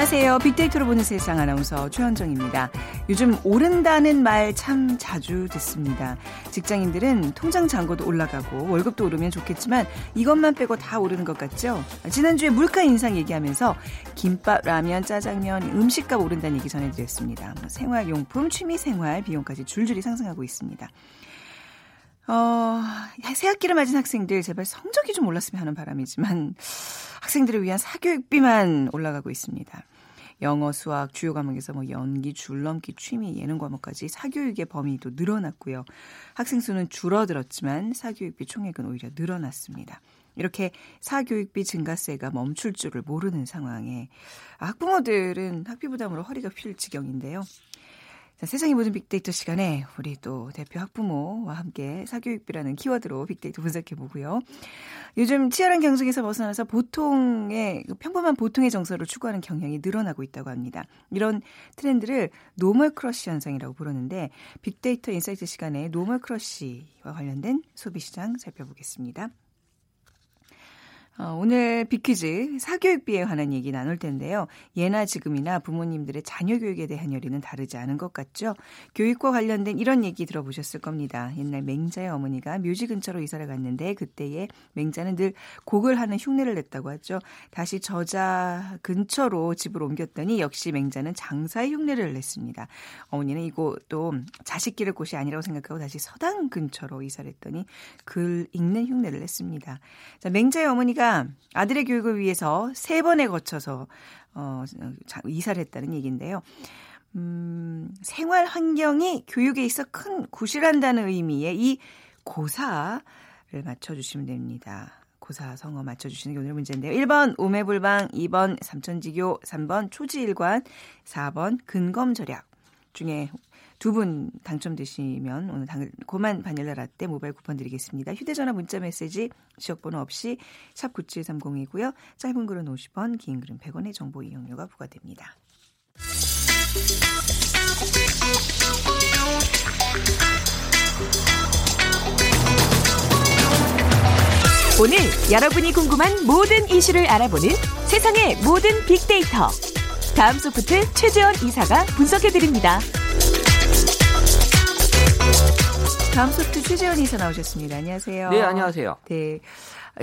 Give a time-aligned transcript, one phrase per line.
[0.00, 0.38] 안녕하세요.
[0.38, 2.70] 빅데이터로 보는 세상 아나운서 최현정입니다.
[3.10, 6.16] 요즘 오른다는 말 참 자주 듣습니다.
[6.50, 11.84] 직장인들은 통장 잔고도 올라가고 월급도 오르면 좋겠지만 이것만 빼고 다 오르는 것 같죠?
[12.10, 13.76] 지난주에 물가 인상 얘기하면서
[14.14, 17.54] 김밥, 라면, 짜장면, 음식값 오른다는 얘기 전해드렸습니다.
[17.60, 20.88] 뭐 생활용품, 취미생활 비용까지 줄줄이 상승하고 있습니다.
[22.30, 22.80] 어,
[23.34, 26.54] 새학기를 맞은 학생들 제발 성적이 좀 올랐으면 하는 바람이지만
[27.22, 29.84] 학생들을 위한 사교육비만 올라가고 있습니다.
[30.42, 35.84] 영어, 수학, 주요 과목에서 뭐 연기, 줄넘기, 취미, 예능 과목까지 사교육의 범위도 늘어났고요.
[36.34, 40.00] 학생 수는 줄어들었지만 사교육비 총액은 오히려 늘어났습니다.
[40.36, 44.08] 이렇게 사교육비 증가세가 멈출 줄을 모르는 상황에
[44.58, 47.42] 학부모들은 학비 부담으로 허리가 휠 지경인데요.
[48.40, 54.40] 자, 세상의 모든 빅데이터 시간에 우리 또 대표 학부모와 함께 사교육비라는 키워드로 빅데이터 분석해 보고요.
[55.18, 60.84] 요즘 치열한 경쟁에서 벗어나서 보통의 평범한 보통의 정서를 추구하는 경향이 늘어나고 있다고 합니다.
[61.10, 61.42] 이런
[61.76, 64.30] 트렌드를 normal crush 현상이라고 부르는데
[64.62, 69.28] 빅데이터 insight 시간에 normal crush와 관련된 소비 시장 살펴보겠습니다.
[71.20, 74.46] 어, 오늘 비퀴즈 사교육비에 관한 얘기 나눌 텐데요.
[74.74, 78.54] 예나 지금이나 부모님들의 자녀 교육에 대한 열의는 다르지 않은 것 같죠.
[78.94, 81.30] 교육과 관련된 이런 얘기 들어보셨을 겁니다.
[81.36, 85.34] 옛날 맹자의 어머니가 묘지 근처로 이사를 갔는데 그때의 맹자는 늘
[85.66, 87.18] 곡을 하는 흉내를 냈다고 하죠.
[87.50, 92.66] 다시 저자 근처로 집을 옮겼더니 역시 맹자는 장사의 흉내를 냈습니다.
[93.08, 97.66] 어머니는 이곳도 자식 기를 곳이 아니라고 생각하고 다시 서당 근처로 이사를 했더니
[98.06, 99.80] 글 읽는 흉내를 냈습니다.
[100.18, 101.09] 자, 맹자의 어머니가
[101.54, 103.86] 아들의 교육을 위해서 세 번에 거쳐서
[104.34, 104.64] 어,
[105.26, 106.42] 이사를 했다는 얘기인데요.
[107.16, 111.78] 음, 생활 환경이 교육에 있어 큰 구실한다는 의미의 이
[112.24, 113.02] 고사를
[113.64, 114.92] 맞춰주시면 됩니다.
[115.18, 116.92] 고사 성어 맞춰주시는 게 오늘 문제인데요.
[116.92, 120.62] 1번 오매불방, 2번 삼천지교, 3번 초지일관,
[121.04, 122.46] 4번 근검절약
[122.92, 123.30] 중에
[123.80, 125.66] 두 분 당첨되시면 오늘
[126.06, 128.14] 고만 바닐라 라떼 모바일 쿠폰 드리겠습니다.
[128.14, 130.36] 휴대전화 문자 메시지 지역번호 없이
[130.74, 131.94] 샵 9730이고요.
[132.18, 135.34] 짧은 글은 50원, 긴 글은 100원의 정보 이용료가 부과됩니다.
[144.78, 144.96] 오늘
[145.32, 147.48] 여러분이 궁금한 모든 이슈를 알아보는
[147.88, 149.48] 세상의 모든 빅데이터.
[150.14, 152.78] 다음 소프트 최재원 이사가 분석해드립니다.
[156.14, 157.76] 다음 소프트 최재원 이사 나오셨습니다.
[157.76, 158.30] 안녕하세요.
[158.30, 158.96] 네, 안녕하세요.
[159.08, 159.38] 네.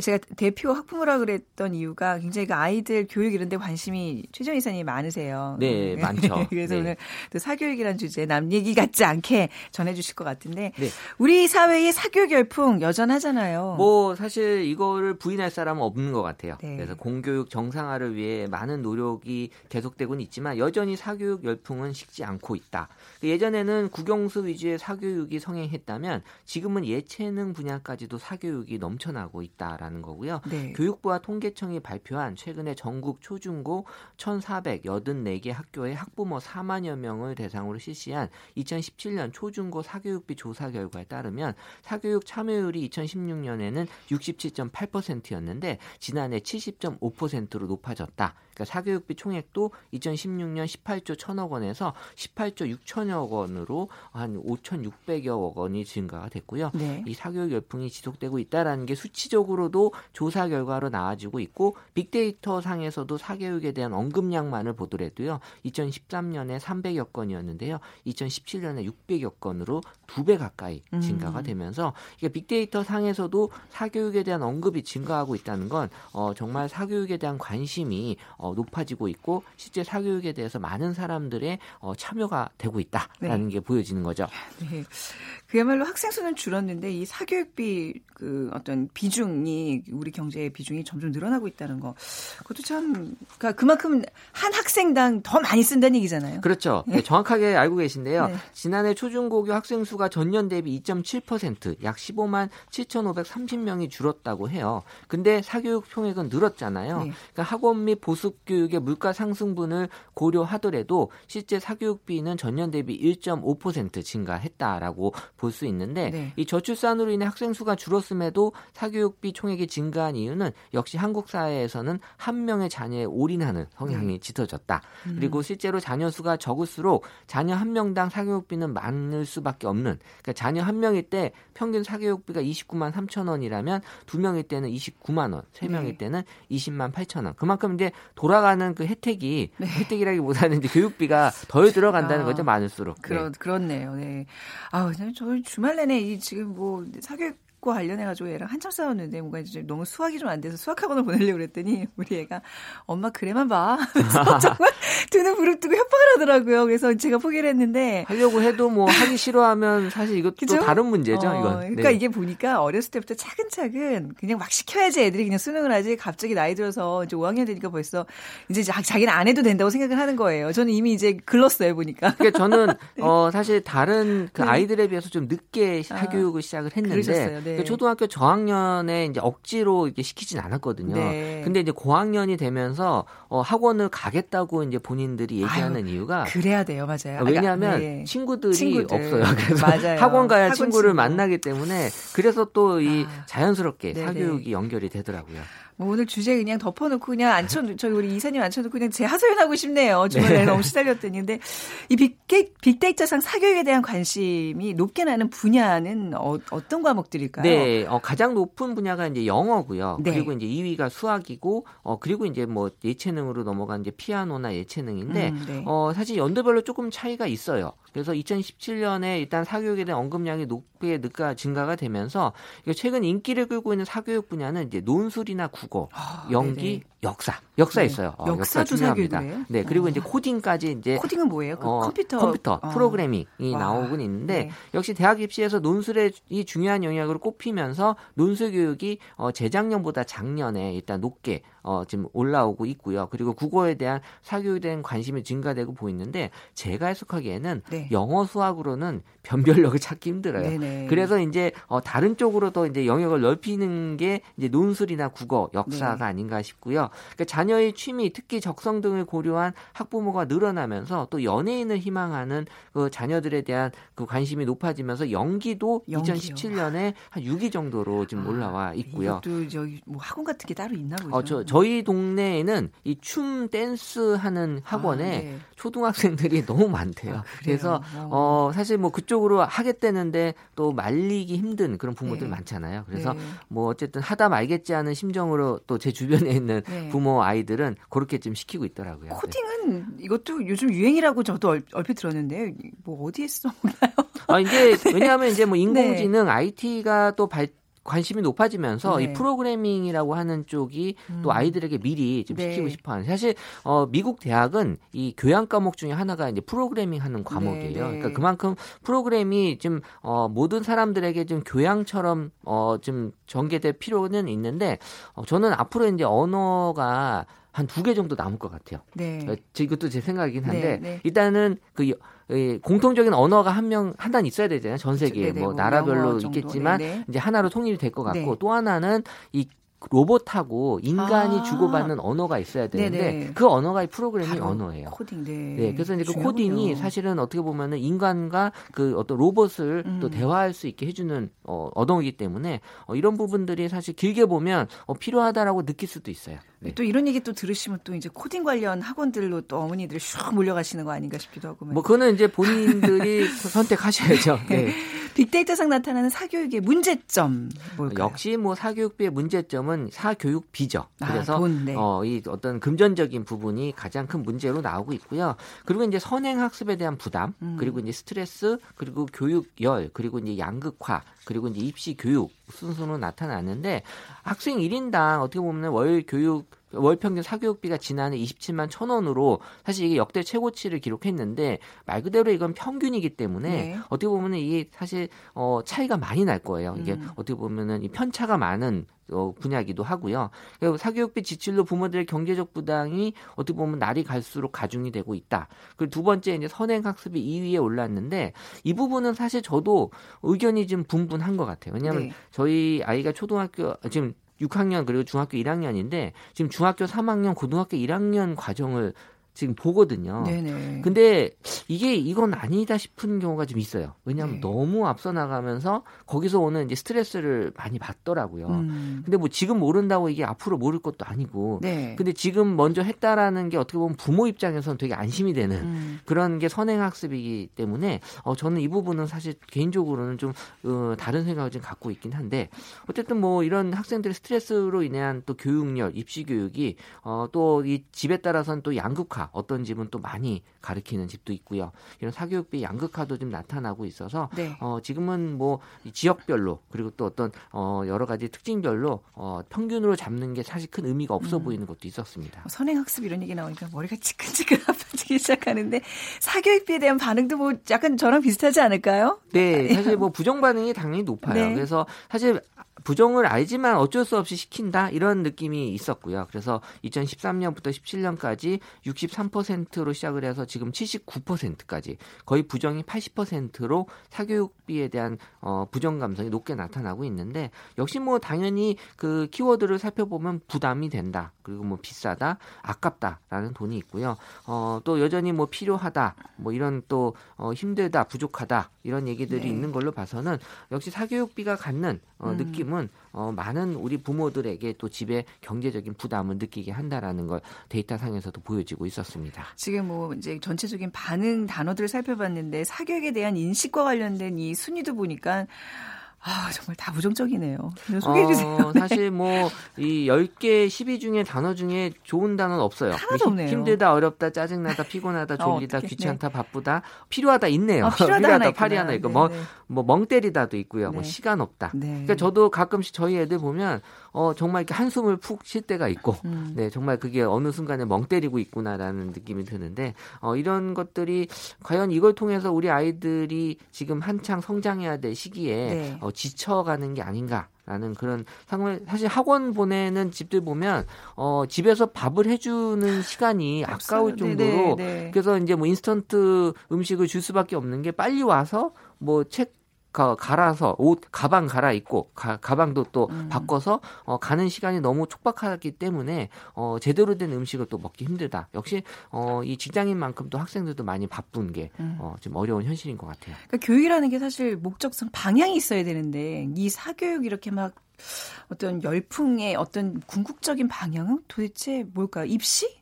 [0.02, 5.58] 제가 대표 학부모라 그랬던 이유가 굉장히 그 아이들 교육 이런 데 관심이 최정 이사님이 많으세요.
[5.59, 6.47] 네, 많죠.
[6.50, 6.80] 그래서 네.
[6.80, 6.96] 오늘
[7.31, 10.90] 또 사교육이라는 주제 남 얘기 같지 않게 전해 주실 것 같은데 네.
[11.18, 13.75] 우리 사회의 사교육 열풍 여전하잖아요.
[13.78, 16.57] 뭐 사실 이거를 부인할 사람은 없는 것 같아요.
[16.62, 16.75] 네.
[16.75, 22.90] 그래서 공교육 정상화를 위해 많은 노력이 계속되고는 있지만 여전히 사교육 열풍은 식지 않고 있다.
[23.24, 30.42] 예전에는 국영수 위주의 사교육이 성행했다면 지금은 예체능 분야까지도 사교육이 넘쳐나고 있다라는 거고요.
[30.50, 30.74] 네.
[30.74, 33.86] 교육부와 통계청이 발표한 최근에 전국 초중고
[34.18, 42.90] 1,484개 학교의 학부모 4만여 명을 대상으로 실시한 2017년 초중고 사교육비 조사 결과에 따르면 사교육 참여율이
[42.90, 48.36] 2016년에는 67.8%였는데 지난해 70.5%로 높아졌다.
[48.57, 56.72] 그러니까 사교육비 총액도 2016년 18조 1천억 원에서 18조 6천여 원으로 한 5,600여 원이 증가가 됐고요.
[56.73, 57.03] 네.
[57.06, 63.94] 이 사교육 열풍이 지속되고 있다라는 게 수치적으로도 조사 결과로 나와지고 있고 빅데이터 상에서도 사교육에 대한
[63.94, 65.39] 언급량만을 보더라도요.
[65.66, 67.79] 2013년에 300여 건이었는데요.
[68.07, 71.44] 2017년에 600여 건으로 두 배 가까이 증가가 음.
[71.44, 78.18] 되면서 이게 빅데이터 상에서도 사교육에 대한 언급이 증가하고 있다는 건 어, 정말 사교육에 대한 관심이
[78.36, 83.53] 어, 높아지고 있고 실제 사교육에 대해서 많은 사람들의 어, 참여가 되고 있다라는 네.
[83.53, 84.27] 게 보여지는 거죠.
[84.59, 84.83] 네.
[85.47, 91.79] 그야말로 학생 수는 줄었는데 이 사교육비 그 어떤 비중이 우리 경제의 비중이 점점 늘어나고 있다는
[91.79, 91.94] 거
[92.39, 94.01] 그것도 참 그러니까 그만큼
[94.31, 96.41] 한 학생당 더 많이 쓴다는 얘기잖아요.
[96.41, 96.83] 그렇죠.
[96.88, 96.97] 네.
[96.97, 98.27] 네, 정확하게 알고 계신데요.
[98.27, 98.35] 네.
[98.53, 104.83] 지난해 초중고교 학생 수가 전년 대비 2.7%약 15만 7,530명이 줄었다고 해요.
[105.07, 107.03] 근데 사교육 총액은 늘었잖아요.
[107.03, 107.11] 네.
[107.33, 115.57] 그러니까 학원 및 보습 교육의 물가 상승분을 고려하더라도 실제 사교육비는 전년 대비 1.5% 증가했다라고 볼
[115.57, 116.34] 수 있는데 네.
[116.36, 122.69] 이 저출산으로 인해 학생 수가 줄었음에도 사교육비 총액이 증가한 이유는 역시 한국 사회에서는 한 명의
[122.69, 124.19] 자녀에 올인하는 성향이 음.
[124.19, 124.81] 짙어졌다.
[125.07, 125.16] 음.
[125.16, 129.98] 그리고 실제로 자녀 수가 적을수록 자녀 한 명당 사교육비는 많을 수밖에 없는.
[130.00, 135.42] 그러니까 자녀 한 명일 때 평균 사교육비가 29만 3천 원이라면 두 명일 때는 29만 원,
[135.51, 135.98] 세 명일 네.
[135.98, 137.33] 때는 20만 8천 원.
[137.36, 139.68] 그만큼 이제 돈 돌아가는 그 혜택이 네.
[139.68, 143.01] 혜택이라기보다는 이제 교육비가 덜 들어간다는 아, 거죠 많을수록.
[143.01, 143.31] 그렇 네.
[143.39, 143.95] 그렇네요.
[143.95, 144.25] 네.
[144.71, 147.38] 아, 저희 주말 내내 이 지금 뭐 사교육
[147.68, 151.88] 과 관련해가지고 얘랑 한참 싸웠는데 뭔가 이제 너무 수학이 좀 안 돼서 수학학원을 보내려고 그랬더니
[151.96, 152.42] 우리 애가
[152.86, 153.78] 엄마 그래만 봐.
[154.42, 154.72] 정말
[155.10, 156.66] 두는 부릅뜨고 협박을 하더라고요.
[156.66, 160.60] 그래서 제가 포기를 했는데 하려고 해도 뭐 하기 싫어하면 사실 이것도 그쵸?
[160.60, 161.28] 다른 문제죠.
[161.28, 161.60] 어, 이건.
[161.60, 161.96] 그러니까 네.
[161.96, 167.04] 이게 보니까 어렸을 때부터 차근차근 그냥 막 시켜야지 애들이 그냥 수능을 하지 갑자기 나이 들어서
[167.04, 168.06] 이제 5학년 되니까 벌써
[168.50, 170.52] 이제 자기는 안 해도 된다고 생각을 하는 거예요.
[170.52, 172.16] 저는 이미 이제 글렀어요 보니까.
[172.16, 173.04] 그러니까 저는 네.
[173.04, 174.48] 어 사실 다른 그 네.
[174.48, 177.63] 아이들에 비해서 좀 늦게 사교육을 아, 시작을 했는데 그러셨어요.
[177.63, 177.63] 네.
[177.63, 180.95] 그 초등학교 저학년에 이제 억지로 이렇게 시키진 않았거든요.
[180.95, 181.42] 네.
[181.44, 187.24] 근데 이제 고학년이 되면서 어, 학원을 가겠다고 이제 본인들이 얘기하는 아유, 이유가 그래야 돼요, 맞아요.
[187.25, 188.04] 왜냐하면 아, 네.
[188.06, 188.95] 친구들이 친구들.
[188.98, 189.24] 없어요.
[189.36, 190.00] 그래서 맞아요.
[190.00, 190.95] 학원 가야 학원 친구를 친구.
[190.95, 194.06] 만나기 때문에 그래서 또이 아, 자연스럽게 네네.
[194.07, 195.42] 사교육이 연결이 되더라고요.
[195.77, 200.07] 뭐 오늘 주제 그냥 덮어놓고 그냥 앉혀 저희 우리 이사님 앉혀놓고 그냥 제 하소연하고 싶네요.
[200.09, 200.45] 주말에 네.
[200.45, 201.39] 너무 시달렸더니 근데
[201.89, 207.44] 이 빅게, 빅데이터상 사교육에 대한 관심이 높게 나는 분야는 어, 떤 과목들일까요?
[207.44, 210.00] 네, 어, 가장 높은 분야가 이제 영어고요.
[210.01, 210.12] 네.
[210.12, 215.63] 그리고 이제 2위가 수학이고 어 그리고 이제 뭐 예체능으로 넘어간 이제 피아노나 예체능인데 음, 네.
[215.68, 217.73] 어 사실 연도별로 조금 차이가 있어요.
[217.94, 222.34] 그래서 2017년에 일단 사교육에 대한 언급량이 높게 늦가 증가가 되면서
[222.75, 226.84] 최근 인기를 끌고 있는 사교육 분야는 이제 논술이나 국어, 아, 연기, 네네.
[227.04, 227.86] 역사, 역사 네.
[227.86, 228.13] 있어요.
[228.18, 229.22] 어, 역사도 중요합니다.
[229.50, 229.89] 네, 그리고 어.
[229.89, 231.57] 이제 코딩까지 이제 코딩은 뭐예요?
[231.57, 232.69] 그 어, 컴퓨터 컴퓨터 어.
[232.69, 233.60] 프로그래밍이 와.
[233.60, 234.51] 나오곤 있는데 네.
[234.74, 241.44] 역시 대학 입시에서 논술의 이 중요한 영역으로 꼽히면서 논술 교육이 어, 재작년보다 작년에 일단 높게
[241.68, 243.10] 어, 지금 올라오고 있고요.
[243.12, 247.90] 그리고 국어에 대한 사교육에 대한 관심이 증가되고 보이는데 제가 해석하기에는 네.
[247.92, 250.50] 영어 수학으로는 변별력을 찾기 힘들어요.
[250.50, 250.88] 네네.
[250.88, 256.04] 그래서 이제 어, 다른 쪽으로 더 이제 영역을 넓히는 게 이제 논술이나 국어, 역사가 네.
[256.06, 256.90] 아닌가 싶고요.
[257.16, 263.72] 그러니까 자녀의 취미, 특히 적성 등을 고려한 학부모가 늘어나면서 또 연예인을 희망하는 그 자녀들에 대한
[263.94, 266.14] 그 관심이 높아지면서 연기도 연기요.
[266.14, 269.19] 2017년에 한 6위 정도로 지금 아, 올라와 있고요.
[269.22, 271.16] 이것도 저기 뭐 학원 같은 게 따로 있나 보죠.
[271.16, 275.38] 어, 저, 저희 동네에는 이 춤 댄스 하는 학원에 아, 네.
[275.56, 277.15] 초등학생들이 너무 많대요.
[277.15, 278.09] 아, 그래서 어.
[278.12, 282.31] 어 사실 뭐 그쪽으로 하겠다는데 또 말리기 힘든 그런 부모들 네.
[282.31, 282.83] 많잖아요.
[282.88, 283.19] 그래서 네.
[283.48, 286.89] 뭐 어쨌든 하다 말겠지 하는 심정으로 또 제 주변에 있는 네.
[286.89, 289.09] 부모 아이들은 그렇게 좀 시키고 있더라고요.
[289.12, 290.04] 코딩은 네.
[290.04, 293.92] 이것도 요즘 유행이라고 저도 얼핏 들었는데 뭐 어디에 써먹나요?
[294.27, 296.31] 아 이제 왜냐하면 이제 뭐 인공지능 네.
[296.31, 297.48] IT가 또 발,
[297.88, 299.04] 관심이 높아지면서 네.
[299.04, 301.22] 이 프로그래밍이라고 하는 쪽이 음.
[301.24, 302.51] 또 아이들에게 미리 좀 네.
[302.51, 307.72] 시키고 싶어하는 사실 어 미국 대학은 이 교양 과목 중에 하나가 이제 프로그래밍 하는 과목이에요.
[307.72, 307.98] 네.
[307.98, 314.78] 그러니까 그만큼 프로그램이 좀 어, 모든 사람들에게 좀 교양처럼 어, 좀 전개될 필요는 있는데
[315.13, 317.25] 어, 저는 앞으로 이제 언어가
[317.57, 318.81] 한 두 개 정도 남을 것 같아요.
[318.94, 319.25] 네.
[319.27, 321.00] 어, 이것도 제 생각이긴 한데 네, 네.
[321.04, 321.94] 일단은 그이
[322.62, 324.77] 공통적인 언어가 한 명 한 단 있어야 되잖아요.
[324.77, 327.06] 전 세계에 뭐, 뭐 나라별로 있겠지만 네네.
[327.09, 328.36] 이제 하나로 통일이 될 것 같고 네.
[328.39, 329.01] 또 하나는
[329.33, 329.48] 이
[329.92, 331.44] 로봇하고 인간이 아.
[331.44, 333.31] 주고받는 언어가 있어야 되는데 네네.
[333.35, 334.90] 그 언어가 이 프로그래밍 언어예요.
[334.90, 335.31] 코딩, 네.
[335.56, 335.73] 네.
[335.73, 336.21] 그래서 이제 그.
[336.23, 339.99] 코딩이 사실은 어떻게 보면은 인간과 그 어떤 로봇을 음.
[340.02, 344.94] 또 대화할 수 있게 해주는 어, 언어이기 때문에 어, 이런 부분들이 사실 길게 보면 어,
[344.95, 346.37] 필요하다라고 느낄 수도 있어요.
[346.59, 346.73] 네.
[346.73, 350.92] 또 이런 얘기 또 들으시면 또 이제 코딩 관련 학원들로 또 어머니들이 슉 몰려가시는 거
[350.92, 351.66] 아닌가 싶기도 하고.
[351.66, 354.40] 뭐 그거는 이제 본인들이 선택하셔야죠.
[354.49, 354.73] 네.
[355.18, 358.06] 빅데이터상 나타나는 사교육의 문제점 뭘까요?
[358.06, 360.85] 역시 뭐 사교육비의 문제점은 사교육비죠.
[360.99, 361.73] 아, 그래서 아, 돈, 네.
[361.76, 365.35] 어, 이 어떤 금전적인 부분이 가장 큰 문제로 나오고 있고요.
[365.66, 367.57] 그리고 이제 선행 학습에 대한 부담, 음.
[367.59, 373.83] 그리고 이제 스트레스, 그리고 교육 열, 그리고 이제 양극화, 그리고 이제 입시 교육 순서로 나타나는데
[374.23, 379.95] 학생 1인당 어떻게 보면 월 교육 월 평균 사교육비가 지난해 27만 천 원으로 사실 이게
[379.95, 383.80] 역대 최고치를 기록했는데 말 그대로 이건 평균이기 때문에 네.
[383.90, 386.76] 어떻게 보면은 이게 사실 어 차이가 많이 날 거예요.
[386.78, 387.09] 이게 음.
[387.16, 390.30] 어떻게 보면은 이 편차가 많은 어, 분야기도 하고요.
[390.78, 395.47] 사교육비 지출로 부모들의 경제적 부담이 어떻게 보면 날이 갈수록 가중이 되고 있다.
[395.78, 398.33] 그리고 두 번째 이제 선행학습이 2위에 올랐는데
[398.66, 399.92] 이 부분은 사실 저도
[400.24, 401.74] 의견이 좀 분분한 것 같아요.
[401.76, 402.14] 왜냐하면 네.
[402.31, 408.94] 저희 아이가 초등학교 지금 6학년 그리고 중학교 1학년인데 지금 중학교 3학년, 고등학교 1학년 과정을
[409.37, 410.23] 지금 보거든요.
[410.25, 410.81] 네네.
[410.81, 411.29] 근데
[411.67, 413.94] 이게 이건 아니다 싶은 경우가 좀 있어요.
[414.03, 414.41] 왜냐하면 네.
[414.41, 418.47] 너무 앞서 나가면서 거기서 오는 이제 스트레스를 많이 받더라고요.
[418.47, 419.01] 음.
[419.06, 421.59] 근데 뭐 지금 모른다고 이게 앞으로 모를 것도 아니고.
[421.61, 421.94] 네.
[421.97, 425.99] 근데 지금 먼저 했다라는 게 어떻게 보면 부모 입장에서는 되게 안심이 되는 음.
[426.06, 431.51] 그런 게 선행 학습이기 때문에 어 저는 이 부분은 사실 개인적으로는 좀 어, 다른 생각을
[431.51, 432.49] 좀 갖고 있긴 한데
[432.89, 438.61] 어쨌든 뭐 이런 학생들의 스트레스로 인한 또 교육열, 입시 교육이 어 또 이 집에 따라서는
[438.61, 441.72] 또 양극화 어떤 집은 또 많이 가르치는 집도 있고요.
[442.00, 444.57] 이런 사교육비 양극화도 좀 나타나고 있어서 네.
[444.60, 445.60] 어, 지금은 뭐
[445.94, 451.14] 지역별로 그리고 또 어떤 어, 여러 가지 특징별로 어, 평균으로 잡는 게 사실 큰 의미가
[451.16, 451.44] 없어 음.
[451.44, 452.42] 보이는 것도 있었습니다.
[452.42, 455.81] 뭐 선행학습 이런 얘기 나오니까 머리가 지끈지끈 아파지기 시작하는데
[456.19, 459.19] 사교육비에 대한 반응도 뭐 약간 저랑 비슷하지 않을까요?
[459.31, 461.34] 네, 사실 뭐 부정 반응이 당연히 높아요.
[461.34, 461.54] 네.
[461.54, 462.42] 그래서 사실
[462.84, 466.28] 부정을 알지만 어쩔 수 없이 시킨다 이런 느낌이 있었고요.
[466.30, 469.17] 그래서 2013년부터 17년까지 63%
[469.83, 477.52] 로 시작을 해서 지금 79%까지 거의 부정이 80%로 사교육비에 대한 어, 부정 감성이 높게 나타나고 있는데
[477.78, 484.18] 역시 뭐 당연히 그 키워드를 살펴보면 부담이 된다 그리고 뭐 비싸다 아깝다라는 돈이 있고요.
[484.45, 489.47] 어, 또 여전히 뭐 필요하다 뭐 이런 또 어, 힘들다 부족하다 이런 얘기들이 네.
[489.47, 490.38] 있는 걸로 봐서는
[490.71, 492.38] 역시 사교육비가 갖는 어, 음.
[492.38, 498.86] 느낌은 어, 많은 우리 부모들에게 또 집에 경제적인 부담을 느끼게 한다라는 걸 데이터 상에서도 보여지고
[498.86, 499.44] 있었습니다.
[499.56, 505.47] 지금 뭐 이제 전체적인 반응 단어들을 살펴봤는데 사교육에 대한 인식과 관련된 이 순위도 보니까
[506.28, 507.57] 아, 정말 다 부정적이네요.
[508.02, 508.48] 소개해 주세요.
[508.57, 512.91] 어, 사실 뭐 이 10개 12 중에 단어 중에 좋은 단어는 없어요.
[512.93, 513.48] 하나도 뭐 없네요.
[513.48, 516.34] 힘들다, 어렵다, 짜증나다, 피곤하다, 어, 졸리다, 어, 귀찮다, 네.
[516.34, 517.86] 바쁘다, 필요하다 있네요.
[517.86, 520.86] 어, 필요하다, 필요하다 팔이 하나 있고 뭐뭐멍 때리다도 있고요.
[520.86, 520.96] 뭐 네.
[520.98, 521.72] 뭐 시간 없다.
[521.76, 521.88] 네.
[521.88, 526.54] 그러니까 저도 가끔씩 저희 애들 보면 어 정말 이렇게 한숨을 푹 쉴 때가 있고 음.
[526.56, 531.28] 네, 정말 그게 어느 순간에 멍 때리고 있구나라는 느낌이 드는데 어 이런 것들이
[531.63, 535.97] 과연 이걸 통해서 우리 아이들이 지금 한창 성장해야 될 시기에 네.
[536.02, 540.86] 어, 지쳐가는 게 아닌가 라는 그런 상황 사실 학원 보내는 집들 보면
[541.17, 545.12] 어 집에서 밥을 해주는 시간이 아까울 정도로 네네, 네.
[545.12, 549.57] 그래서 이제 뭐 인스턴트 음식을 줄 수밖에 없는 게 빨리 와서 뭐책
[550.15, 553.27] 갈아서 옷 가방 갈아입고 가, 가방도 또 음.
[553.30, 558.49] 바꿔서 어, 가는 시간이 너무 촉박하기 때문에 어, 제대로 된 음식을 또 먹기 힘들다.
[558.54, 561.97] 역시 어, 이 직장인만큼 또 학생들도 많이 바쁜 게 음.
[561.99, 563.36] 어, 좀 어려운 현실인 것 같아요.
[563.47, 567.73] 그러니까 교육이라는 게 사실 목적성 방향이 있어야 되는데 이 사교육 이렇게 막
[568.49, 572.25] 어떤 열풍의 어떤 궁극적인 방향은 도대체 뭘까요?
[572.25, 572.77] 입시?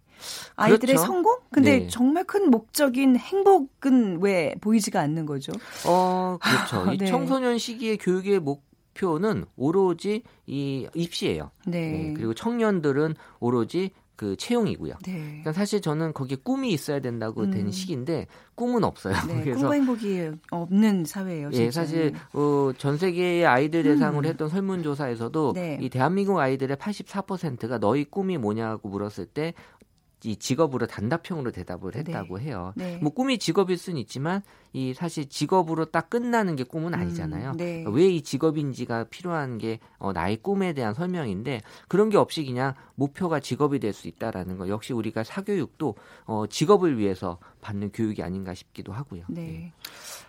[0.55, 1.05] 아이들의 그렇죠.
[1.05, 1.37] 성공?
[1.51, 1.87] 근데 네.
[1.87, 5.51] 정말 큰 목적인 행복은 왜 보이지가 않는 거죠?
[5.85, 6.91] 어, 그렇죠.
[6.93, 7.05] 이 네.
[7.05, 8.63] 청소년 시기의 교육의 목
[8.95, 11.51] 표는 오로지 이 입시예요.
[11.65, 11.91] 네.
[11.91, 12.13] 네.
[12.15, 14.95] 그리고 청년들은 오로지 그 채용이고요.
[15.05, 15.11] 네.
[15.13, 17.51] 그러니까 사실 저는 거기에 꿈이 있어야 된다고 음.
[17.51, 19.13] 된 시기인데 꿈은 없어요.
[19.27, 21.49] 네, 그래서 꿈과 행복이 없는 사회예요.
[21.53, 24.29] 예, 사실 어, 전 세계의 아이들 대상으로 음.
[24.29, 25.77] 했던 설문조사에서도 네.
[25.81, 29.53] 이 대한민국 아이들의 84%가 너희 꿈이 뭐냐고 물었을 때
[30.25, 31.99] 이 직업으로 단답형으로 대답을 네.
[31.99, 32.45] 했다고 네.
[32.45, 32.73] 해요.
[32.75, 32.97] 네.
[33.01, 34.41] 뭐 꿈이 직업일 수는 있지만
[34.73, 37.51] 이 사실 직업으로 딱 끝나는 게 꿈은 음, 아니잖아요.
[37.51, 37.83] 음, 네.
[37.87, 43.79] 왜이 직업인지가 필요한 게 어, 나의 꿈에 대한 설명인데 그런 게 없이 그냥 목표가 직업이
[43.79, 49.23] 될 수 있다라는 거 역시 우리가 사교육도 어, 직업을 위해서 받는 교육이 아닌가 싶기도 하고요.
[49.27, 49.41] 네.
[49.41, 49.71] 네.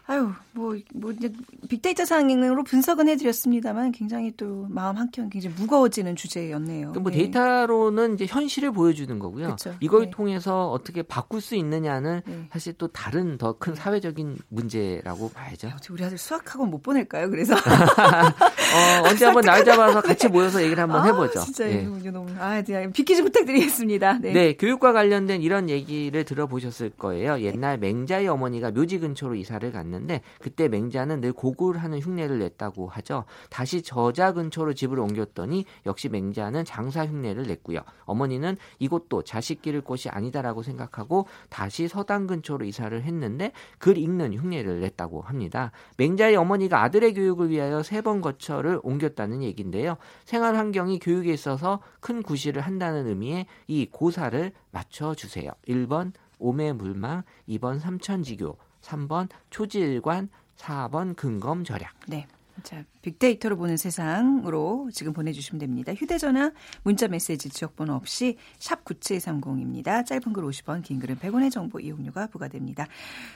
[0.08, 1.32] 아유, 뭐, 뭐, 이제
[1.68, 6.92] 빅데이터 상으로 분석은 해드렸습니다만 굉장히 또 마음 한켠 굉장히 무거워지는 주제였네요.
[6.92, 7.18] 뭐 네.
[7.18, 9.46] 데이터로는 이제 현실을 보여주는 거고요.
[9.46, 9.74] 그렇죠.
[9.80, 10.10] 이걸 네.
[10.10, 12.46] 통해서 어떻게 바꿀 수 있느냐는 네.
[12.52, 15.72] 사실 또 다른 더 큰 사회적인 문제라고 봐야죠.
[15.90, 17.30] 우리 아들 수학학원 못 보낼까요?
[17.30, 21.40] 그래서 어, 언제 한번 날 잡아서 같이 모여서 얘기를 한번 아, 해보죠.
[21.40, 21.82] 진짜 네.
[22.12, 22.62] 너무 아,
[22.92, 24.18] 비키즈 부탁드리겠습니다.
[24.20, 24.32] 네.
[24.32, 27.25] 네, 교육과 관련된 이런 얘기를 들어보셨을 거예요.
[27.42, 30.22] 옛날 맹자의 어머니가 묘지 근처로 이사를 갔는데.
[30.40, 33.24] 그때 맹자는 늘 곡을 하는 흉내를 냈다고 하죠.
[33.50, 37.80] 다시 저자 근처로 집을 옮겼더니 역시 맹자는 장사 흉내를 냈고요.
[38.04, 44.80] 어머니는 이곳도 자식 기를 곳이 아니다라고 생각하고 다시 서당 근처로 이사를 했는데 글 읽는 흉내를
[44.80, 45.72] 냈다고 합니다.
[45.98, 49.96] 맹자의 어머니가 아들의 교육을 위하여 세 번 거처를 옮겼다는 얘기인데요.
[50.24, 55.50] 생활 환경이 교육에 있어서 큰 구실을 한다는 의미의 이 고사를 맞춰 주세요.
[55.66, 61.92] 1번 오매물망, 2번 삼천지교, 3번 초지일관, 4번 근검 절약.
[62.06, 62.26] 네.
[62.62, 65.92] 자, 빅데이터로 보는 세상으로 지금 보내주시면 됩니다.
[65.92, 66.52] 휴대전화,
[66.84, 70.06] 문자메시지 지역번호 없이 샵 9730입니다.
[70.06, 72.86] 짧은 글 50원, 긴 글은 100원의 정보 이용료가 부과됩니다.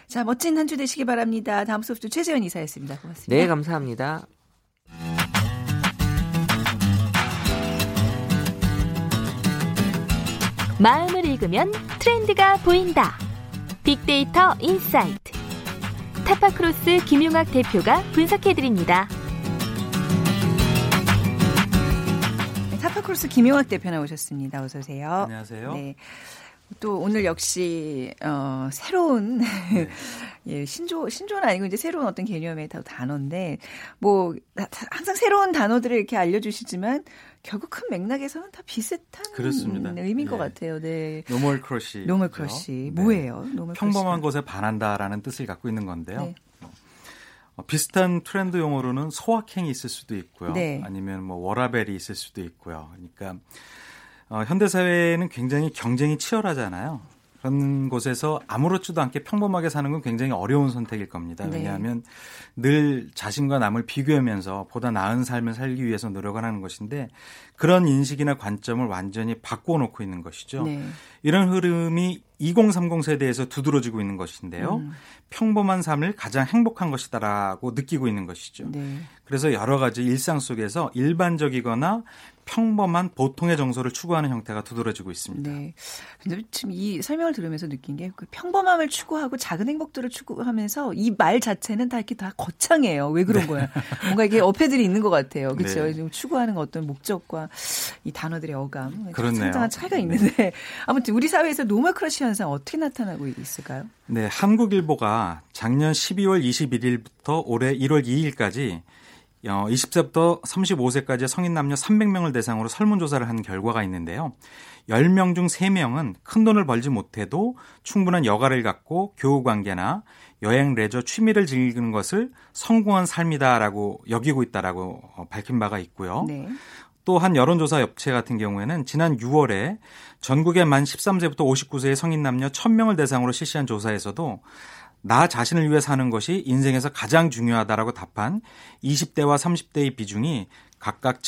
[0.06, 1.66] 자, 멋진 한 주 되시기 바랍니다.
[1.66, 2.98] 다음 소프트 최재현 이사였습니다.
[2.98, 3.34] 고맙습니다.
[3.34, 4.26] 네, 감사합니다.
[10.80, 13.12] 마음을 읽으면 트렌드가 보인다.
[13.84, 15.32] 빅데이터 insight.
[16.26, 19.06] 타파크로스 김용학 대표가 분석해드립니다.
[22.80, 24.62] 타파크로스 김용학 대표 나오셨습니다.
[24.62, 25.24] 어서 오세요.
[25.24, 25.74] 안녕하세요.
[25.74, 25.96] 네.
[26.78, 29.38] 또 오늘 역시 어 새로운
[29.74, 29.88] 네.
[30.46, 33.58] 예, 신조 신조는 아니고 이제 새로운 어떤 개념의 단어인데
[33.98, 34.34] 뭐
[34.90, 37.04] 항상 새로운 단어들을 이렇게 알려 주시지만
[37.42, 39.90] 결국 큰 맥락에서는 다 비슷한 그렇습니다.
[39.96, 40.30] 의미인 네.
[40.30, 40.80] 것 같아요.
[40.80, 41.24] 네.
[41.28, 42.04] normal crush.
[42.06, 42.92] normal crush.
[42.94, 43.44] 뭐예요?
[43.54, 46.20] normal 평범한 것에 반한다라는 뜻을 갖고 있는 건데요.
[46.20, 46.34] 네.
[47.56, 50.52] 어, 비슷한 트렌드 용어로는 소확행이 있을 수도 있고요.
[50.52, 50.80] 네.
[50.84, 52.90] 아니면 뭐 워라벨이 있을 수도 있고요.
[52.94, 53.42] 그러니까
[54.30, 57.00] 어, 현대 사회는 굉장히 경쟁이 치열하잖아요.
[57.40, 61.46] 그런 곳에서 아무렇지도 않게 평범하게 사는 건 굉장히 어려운 선택일 겁니다.
[61.46, 61.56] 네.
[61.56, 62.02] 왜냐하면
[62.54, 67.08] 늘 자신과 남을 비교하면서 보다 나은 삶을 살기 위해서 노력을 하는 것인데
[67.60, 70.62] 그런 인식이나 관점을 완전히 바꿔놓고 있는 것이죠.
[70.62, 70.82] 네.
[71.22, 74.76] 이런 흐름이 2030 세대에서 두드러지고 있는 것인데요.
[74.76, 74.92] 음.
[75.28, 78.70] 평범한 삶을 가장 행복한 것이다라고 느끼고 있는 것이죠.
[78.72, 79.00] 네.
[79.24, 82.02] 그래서 여러 가지 일상 속에서 일반적이거나
[82.46, 85.50] 평범한 보통의 정서를 추구하는 형태가 두드러지고 있습니다.
[85.52, 85.74] 네.
[86.20, 91.38] 근데 지금 이 설명을 들으면서 느낀 게 그 평범함을 추구하고 작은 행복들을 추구하면서 이 말
[91.38, 93.10] 자체는 다 이렇게 다 거창해요.
[93.10, 93.46] 왜 그런 네.
[93.48, 93.68] 거야?
[94.06, 95.54] 뭔가 이게 어폐들이 있는 것 같아요.
[95.54, 95.84] 그렇죠?
[95.84, 96.08] 네.
[96.10, 97.49] 추구하는 어떤 목적과
[98.04, 99.42] 이 단어들의 어감 그렇네요.
[99.44, 100.02] 상당한 차이가 네.
[100.02, 100.52] 있는데
[100.86, 103.84] 아무튼 우리 사회에서 normal crush 현상 어떻게 나타나고 있을까요?
[104.06, 108.82] 네, 한국일보가 작년 12월 21일부터 올해 1월 2일까지
[109.44, 114.32] 20세부터 어, 35세까지 성인 남녀 300명을 대상으로 설문조사를 한 결과가 있는데요.
[114.88, 120.02] 10명 중 3명은 큰 돈을 벌지 못해도 충분한 여가를 갖고 교우 관계나
[120.42, 126.24] 여행, 레저, 취미를 즐기는 것을 성공한 삶이다라고 여기고 있다라고 어, 밝힌 바가 있고요.
[126.26, 126.48] 네.
[127.04, 129.78] 또한 여론조사 업체 같은 경우에는 지난 6월에
[130.20, 134.40] 전국의 만 13세부터 59세의 성인 남녀 1000명을 대상으로 실시한 조사에서도
[135.02, 138.42] 나 자신을 위해 사는 것이 인생에서 가장 중요하다라고 답한
[138.84, 141.22] 20대와 30대의 비중이 각각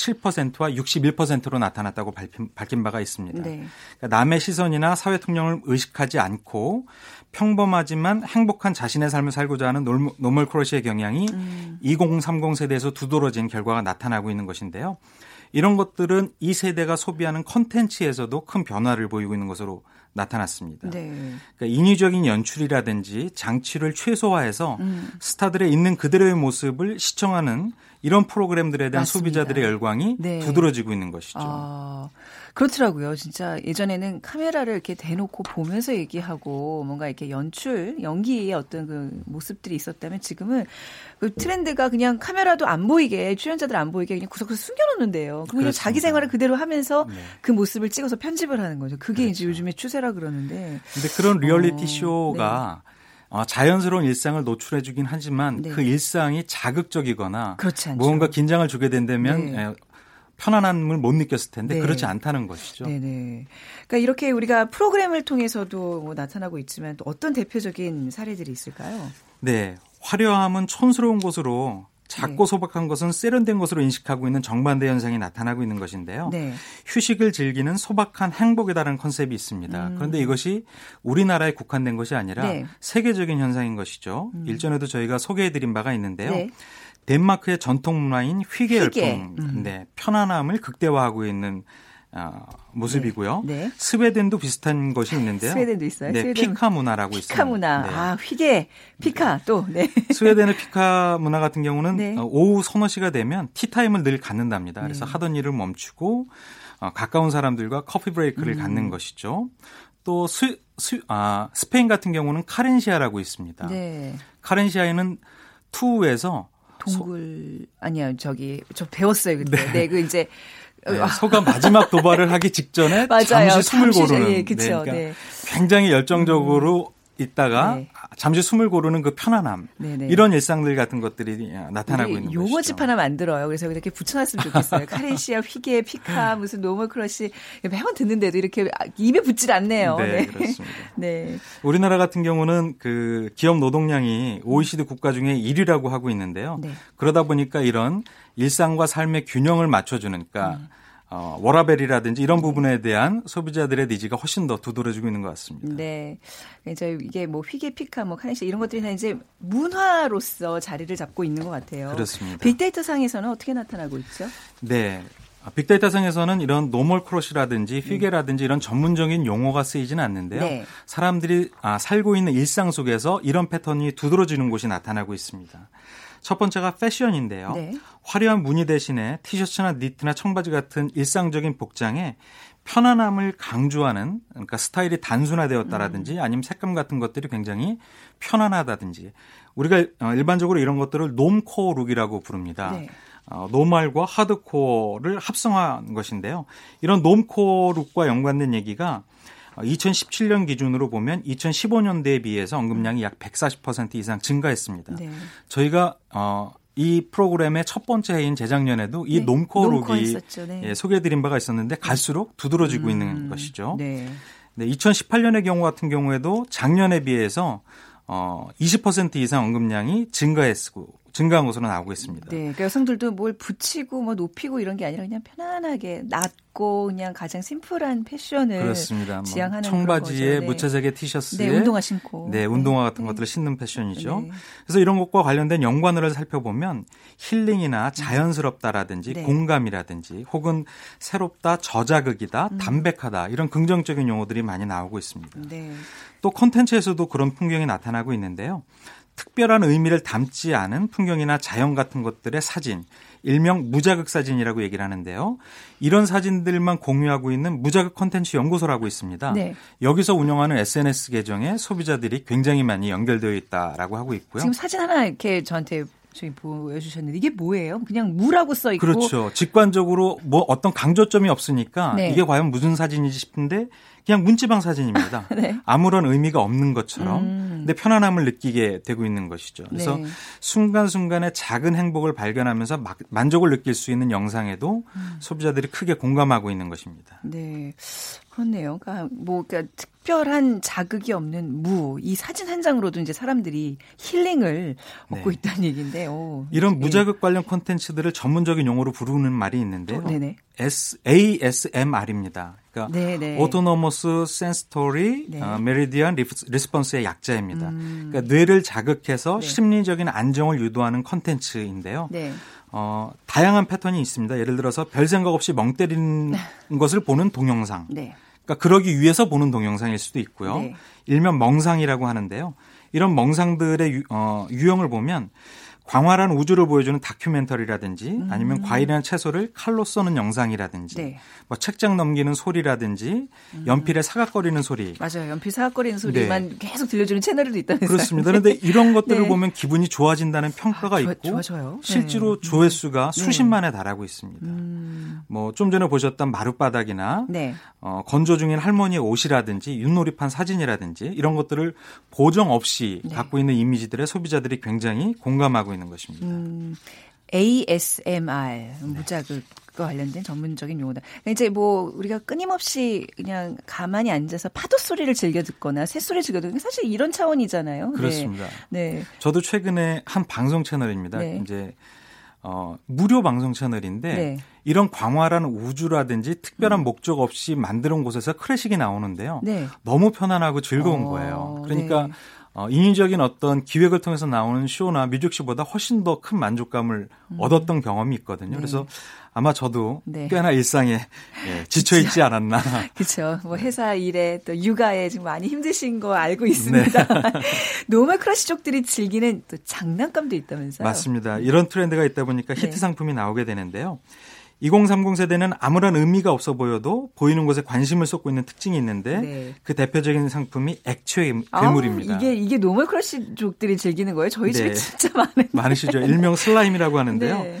[0.00, 3.42] 77%와 61%로 나타났다고 밝힌, 밝힌 바가 있습니다.
[3.42, 3.64] 네.
[3.98, 6.86] 그러니까 남의 시선이나 사회 통념을 의식하지 않고
[7.32, 9.84] 평범하지만 행복한 자신의 삶을 살고자 하는
[10.18, 11.78] normal crush의 경향이 음.
[11.82, 14.96] 2030 세대에서 두드러진 결과가 나타나고 있는 것인데요.
[15.52, 19.82] 이런 것들은 이 세대가 소비하는 컨텐츠에서도 큰 변화를 보이고 있는 것으로
[20.12, 20.90] 나타났습니다.
[20.90, 21.08] 네.
[21.56, 25.10] 그러니까 인위적인 연출이라든지 장치를 최소화해서 음.
[25.20, 29.12] 스타들의 있는 그대로의 모습을 시청하는 이런 프로그램들에 대한 맞습니다.
[29.18, 30.38] 소비자들의 열광이 네.
[30.40, 31.38] 두드러지고 있는 것이죠.
[31.42, 32.08] 아,
[32.54, 33.14] 그렇더라고요.
[33.14, 40.20] 진짜 예전에는 카메라를 이렇게 대놓고 보면서 얘기하고 뭔가 이렇게 연출, 연기의 어떤 그 모습들이 있었다면
[40.20, 40.64] 지금은
[41.18, 45.44] 그 트렌드가 그냥 카메라도 안 보이게 출연자들 안 보이게 그냥 구석구석 숨겨놓는데요.
[45.50, 47.14] 그냥 자기 생활을 그대로 하면서 네.
[47.42, 48.96] 그 모습을 찍어서 편집을 하는 거죠.
[48.98, 49.30] 그게 그렇죠.
[49.30, 50.80] 이제 요즘에 추세라 그러는데.
[50.94, 52.89] 근데 그런 리얼리티 어, 쇼가 네.
[53.30, 55.70] 어, 자연스러운 일상을 노출해주긴 하지만 네.
[55.70, 57.56] 그 일상이 자극적이거나
[57.96, 59.74] 무언가 긴장을 주게 된다면 네.
[60.36, 61.80] 편안함을 못 느꼈을 텐데 네.
[61.80, 62.86] 그렇지 않다는 것이죠.
[62.86, 63.46] 네네.
[63.86, 69.10] 그러니까 이렇게 우리가 프로그램을 통해서도 뭐 나타나고 있지만 또 어떤 대표적인 사례들이 있을까요?
[69.38, 69.76] 네.
[70.00, 72.50] 화려함은 촌스러운 곳으로 작고 네.
[72.50, 76.28] 소박한 것은 세련된 것으로 인식하고 있는 정반대 현상이 나타나고 있는 것인데요.
[76.32, 76.52] 네.
[76.84, 79.88] 휴식을 즐기는 소박한 행복이다라는 컨셉이 있습니다.
[79.88, 79.94] 음.
[79.94, 80.64] 그런데 이것이
[81.04, 82.66] 우리나라에 국한된 것이 아니라 네.
[82.80, 84.32] 세계적인 현상인 것이죠.
[84.34, 84.44] 음.
[84.46, 86.32] 일전에도 저희가 소개해드린 바가 있는데요.
[86.32, 86.50] 네.
[87.06, 89.62] 덴마크의 전통 문화인 hygge 열풍, 음.
[89.62, 91.62] 네, 편안함을 극대화하고 있는
[92.12, 93.42] 어, 모습이고요.
[93.44, 93.54] 네.
[93.66, 93.72] 네.
[93.76, 95.52] 스웨덴도 비슷한 것이 있는데요.
[95.52, 96.12] 스웨덴도 있어요.
[96.12, 96.54] 네, 스웨덴.
[96.54, 97.34] fika 문화라고 있습니다.
[97.34, 97.82] fika 문화.
[97.82, 97.88] 네.
[97.94, 98.68] 아, hygge,
[99.00, 99.42] fika 네.
[99.46, 99.64] 또.
[99.68, 99.88] 네.
[100.12, 102.16] 스웨덴의 fika 문화 같은 경우는 네.
[102.18, 104.80] 어, 오후 서너 시가 되면 티타임을 늘 갖는답니다.
[104.82, 105.12] 그래서 네.
[105.12, 106.26] 하던 일을 멈추고
[106.80, 108.58] 어, 가까운 사람들과 coffee break를 음.
[108.58, 109.48] 갖는 것이죠.
[110.02, 113.68] 또 스, 스, 아, 스페인 같은 경우는 querencia라고 있습니다.
[113.68, 114.16] 네.
[114.40, 115.18] querencia에는
[115.70, 119.56] 투우에서 동굴 아니야 저기 저 배웠어요 그때.
[119.66, 120.26] 네, 네 그 이제
[120.86, 125.12] 네, 소가 마지막 도발을 하기 직전에 잠시 숨을 잠시, 고르는 예, 그쵸, 네, 그러니까 네.
[125.46, 126.99] 굉장히 열정적으로 음.
[127.22, 127.88] 있다가 네.
[128.16, 130.08] 잠시 숨을 고르는 그 편안함 네네.
[130.08, 132.40] 이런 일상들 같은 것들이 나타나고 있는 거죠.
[132.40, 133.46] 용어 집 하나 만들어요.
[133.46, 134.86] 그래서 이렇게 붙여놨으면 좋겠어요.
[134.86, 137.30] querencia, hygge, fika, 무슨 normal crush
[137.62, 139.96] 매번 듣는데도 이렇게 입에 붙질 않네요.
[139.98, 140.26] 네, 네.
[140.26, 140.74] 그렇습니다.
[140.96, 141.38] 네.
[141.62, 146.58] 우리나라 같은 경우는 그 기업 노동량이 OECD 국가 중에 1위라고 하고 있는데요.
[146.60, 146.70] 네.
[146.96, 148.02] 그러다 보니까 이런
[148.36, 150.68] 일상과 삶의 균형을 맞춰주는 그러니까 음.
[151.12, 155.74] 어, 워라벨이라든지 이런 부분에 대한 소비자들의 needs가 훨씬 더 두드러지고 있는 것 같습니다.
[155.74, 156.18] 네.
[156.68, 161.42] 이제 이게 뭐 hygge fika 뭐 querencia 이런 것들이 다 이제 문화로서 자리를 잡고 있는
[161.42, 161.90] 것 같아요.
[161.90, 162.38] 그렇습니다.
[162.38, 164.26] 빅데이터 상에서는 어떻게 나타나고 있죠?
[164.60, 165.02] 네.
[165.54, 170.40] 빅데이터 상에서는 이런 normal crush라든지 hygge라든지 이런 전문적인 용어가 쓰이지는 않는데요.
[170.42, 170.64] 네.
[170.86, 175.68] 사람들이 아, 살고 있는 일상 속에서 이런 패턴이 두드러지는 곳이 나타나고 있습니다.
[176.20, 177.52] 첫 번째가 패션인데요.
[177.54, 177.72] 네.
[178.02, 182.16] 화려한 무늬 대신에 티셔츠나 니트나 청바지 같은 일상적인 복장에
[182.64, 186.22] 편안함을 강조하는 그러니까 스타일이 단순화되었다라든지 음.
[186.22, 187.78] 아니면 색감 같은 것들이 굉장히
[188.20, 189.12] 편안하다든지
[189.54, 192.72] 우리가 어, 일반적으로 이런 것들을 normcore look이라고 부릅니다.
[192.72, 192.88] 네.
[193.26, 196.46] 어, 노말과 하드코어를 합성한 것인데요.
[196.80, 199.04] 이런 놈코어 룩과 연관된 얘기가
[199.56, 204.96] 2017년 어, 기준으로 보면 2015년대에 비해서 언급량이 약 140% 이상 증가했습니다.
[204.96, 205.10] 네.
[205.48, 209.24] 저희가 어, 이 프로그램의 첫 번째 해인 재작년에도 이 네.
[209.24, 210.14] 놈코룩이
[210.46, 210.62] 네.
[210.64, 213.76] 예, 소개해드린 바가 있었는데 갈수록 두드러지고 음, 있는 것이죠.
[213.78, 214.08] 네.
[214.54, 217.62] 네, 2018년의 경우 같은 경우에도 작년에 비해서
[218.06, 222.26] 어, 20% 이상 언급량이 증가했고 증가한 것으로 나오고 있습니다.
[222.30, 227.42] 네, 그러니까 여성들도 뭘 붙이고 뭐 높이고 이런 게 아니라 그냥 편안하게 낮고 그냥 가장
[227.42, 229.16] 심플한 패션을 그렇습니다.
[229.16, 230.46] 뭐 지향하는 청바지에 네.
[230.46, 233.08] 무채색의 티셔츠에 네, 운동화 신고 네, 운동화 같은 네.
[233.08, 234.20] 것들을 신는 패션이죠.
[234.20, 234.30] 네.
[234.66, 236.84] 그래서 이런 것과 관련된 연관어를 살펴보면
[237.18, 239.22] 힐링이나 자연스럽다라든지 네.
[239.22, 240.64] 공감이라든지 혹은
[240.98, 242.58] 새롭다, 저자극이다, 음.
[242.58, 245.40] 담백하다 이런 긍정적인 용어들이 많이 나오고 있습니다.
[245.48, 245.72] 네.
[246.20, 248.62] 또 콘텐츠에서도 그런 풍경이 나타나고 있는데요.
[249.20, 252.84] 특별한 의미를 담지 않은 풍경이나 자연 같은 것들의 사진,
[253.22, 255.36] 일명 무자극 사진이라고 얘기를 하는데요.
[255.78, 259.32] 이런 사진들만 공유하고 있는 무자극 콘텐츠 연구소라고 있습니다.
[259.32, 259.54] 네.
[259.82, 264.40] 여기서 운영하는 SNS 계정에 소비자들이 굉장히 많이 연결되어 있다라고 하고 있고요.
[264.40, 267.80] 지금 사진 하나 이렇게 저한테 저희 보여주셨는데 이게 뭐예요?
[267.84, 269.30] 그냥 무라고 써 있고 그렇죠.
[269.34, 272.10] 직관적으로 뭐 어떤 강조점이 없으니까 네.
[272.10, 273.68] 이게 과연 무슨 사진이지 싶은데
[274.04, 275.26] 그냥 문지방 사진입니다.
[275.36, 275.58] 네.
[275.64, 277.50] 아무런 의미가 없는 것처럼 음.
[277.60, 279.64] 근데 편안함을 느끼게 되고 있는 것이죠.
[279.68, 280.06] 그래서 네.
[280.40, 285.16] 순간순간의 작은 행복을 발견하면서 막, 만족을 느낄 수 있는 영상에도 음.
[285.20, 287.20] 소비자들이 크게 공감하고 있는 것입니다.
[287.22, 287.74] 네.
[288.30, 288.78] 그렇네요.
[288.78, 294.76] 그러니까 뭐 그러니까 특별한 자극이 없는 무, 이 사진 한 장으로도 이제 사람들이 힐링을
[295.10, 295.36] 얻고 네.
[295.36, 296.06] 있다는 얘기인데.
[296.06, 296.78] 오, 이런 네.
[296.80, 299.98] 무자극 관련 콘텐츠들을 전문적인 용어로 부르는 말이 있는데요.
[299.98, 302.56] 어, S, ASMR입니다.
[302.70, 303.36] 그러니까 네네.
[303.36, 305.42] Autonomous Sensory 네.
[305.42, 306.16] 어, Meridian
[306.48, 307.68] Response의 약자입니다.
[307.70, 308.08] 음.
[308.10, 309.46] 그러니까 뇌를 자극해서 네.
[309.46, 312.08] 심리적인 안정을 유도하는 콘텐츠인데요.
[312.10, 312.32] 네.
[312.72, 314.38] 어, 다양한 패턴이 있습니다.
[314.38, 316.32] 예를 들어서 별 생각 없이 멍 때리는
[316.78, 317.86] 것을 보는 동영상.
[317.90, 318.14] 네.
[318.44, 320.58] 그러니까 그러기 위해서 보는 동영상일 수도 있고요.
[320.58, 320.74] 네.
[321.06, 322.54] 일명 멍상이라고 하는데요.
[322.92, 325.30] 이런 멍상들의 유, 어, 유형을 보면
[325.84, 328.28] 광활한 우주를 보여주는 다큐멘터리라든지 음.
[328.30, 331.18] 아니면 과일이나 채소를 칼로 써는 영상이라든지 네.
[331.48, 333.64] 뭐 책장 넘기는 소리라든지 음.
[333.66, 336.56] 연필에 사각거리는 소리 맞아요 연필 사각거리는 소리만 네.
[336.58, 339.28] 계속 들려주는 채널도 있다면서요 그렇습니다 그런데 이런 것들을 네.
[339.28, 341.80] 보면 기분이 좋아진다는 평가가 아, 있고 좋아져요.
[341.82, 342.48] 실제로 네.
[342.48, 343.20] 조회수가 네.
[343.20, 345.22] 수십만에 달하고 있습니다 음.
[345.28, 347.54] 뭐좀 전에 보셨던 마룻바닥이나 네.
[347.80, 351.74] 어, 건조 중인 할머니의 옷이라든지 윷놀이판 사진이라든지 이런 것들을
[352.10, 356.26] 보정 없이 갖고 있는 이미지들의 소비자들이 굉장히 공감하고 있는 있는 것입니다.
[356.26, 356.76] 음,
[357.32, 361.00] ASMR 무자극과 관련된 전문적인 용어다.
[361.00, 366.40] 그러니까 이제 뭐 우리가 끊임없이 그냥 가만히 앉아서 파도 소리를 즐겨 듣거나 새 소리를 즐겨
[366.40, 367.90] 듣는 사실 이런 차원이잖아요.
[367.90, 367.96] 네.
[367.96, 368.46] 그렇습니다.
[368.68, 368.94] 네.
[368.94, 369.02] 네.
[369.18, 371.18] 저도 최근에 한 방송 채널입니다.
[371.18, 371.40] 네.
[371.42, 371.74] 이제
[372.42, 374.36] 어, 무료 방송 채널인데 네.
[374.64, 376.84] 이런 광활한 우주라든지 특별한 음.
[376.84, 379.40] 목적 없이 온 곳에서 클래식이 나오는데요.
[379.42, 379.66] 네.
[379.82, 381.62] 너무 편안하고 즐거운 어, 거예요.
[381.64, 382.12] 그러니까 네.
[382.52, 387.36] 어, 인위적인 어떤 기획을 통해서 나오는 쇼나 뮤직쇼보다 훨씬 더 큰 만족감을 음.
[387.38, 388.50] 얻었던 경험이 있거든요.
[388.50, 388.56] 네.
[388.56, 388.86] 그래서
[389.32, 390.26] 아마 저도 네.
[390.28, 390.94] 꽤나 일상에
[391.46, 392.60] 예, 지쳐 있지 않았나.
[392.94, 393.38] 그렇죠.
[393.44, 397.04] 뭐 회사 일에 또 육아에 지금 많이 힘드신 거 알고 있습니다.
[397.06, 397.32] 네.
[397.86, 400.84] normal crush족들이 즐기는 또 장난감도 있다면서요?
[400.86, 401.38] 맞습니다.
[401.38, 402.76] 이런 트렌드가 있다 보니까 히트 네.
[402.76, 404.00] 상품이 나오게 되는데요.
[404.60, 409.54] 2030 세대는 아무런 의미가 없어 보여도 보이는 곳에 관심을 쏟고 있는 특징이 있는데 네.
[409.62, 412.14] 그 대표적인 상품이 액체 괴물입니다.
[412.14, 414.28] 아, 이게 이게 normal crush족들이 즐기는 거예요?
[414.28, 414.74] 저희 집에 네.
[414.74, 416.00] 진짜 많은 많으시죠.
[416.00, 417.42] 일명 슬라임이라고 하는데요.
[417.42, 417.60] 네.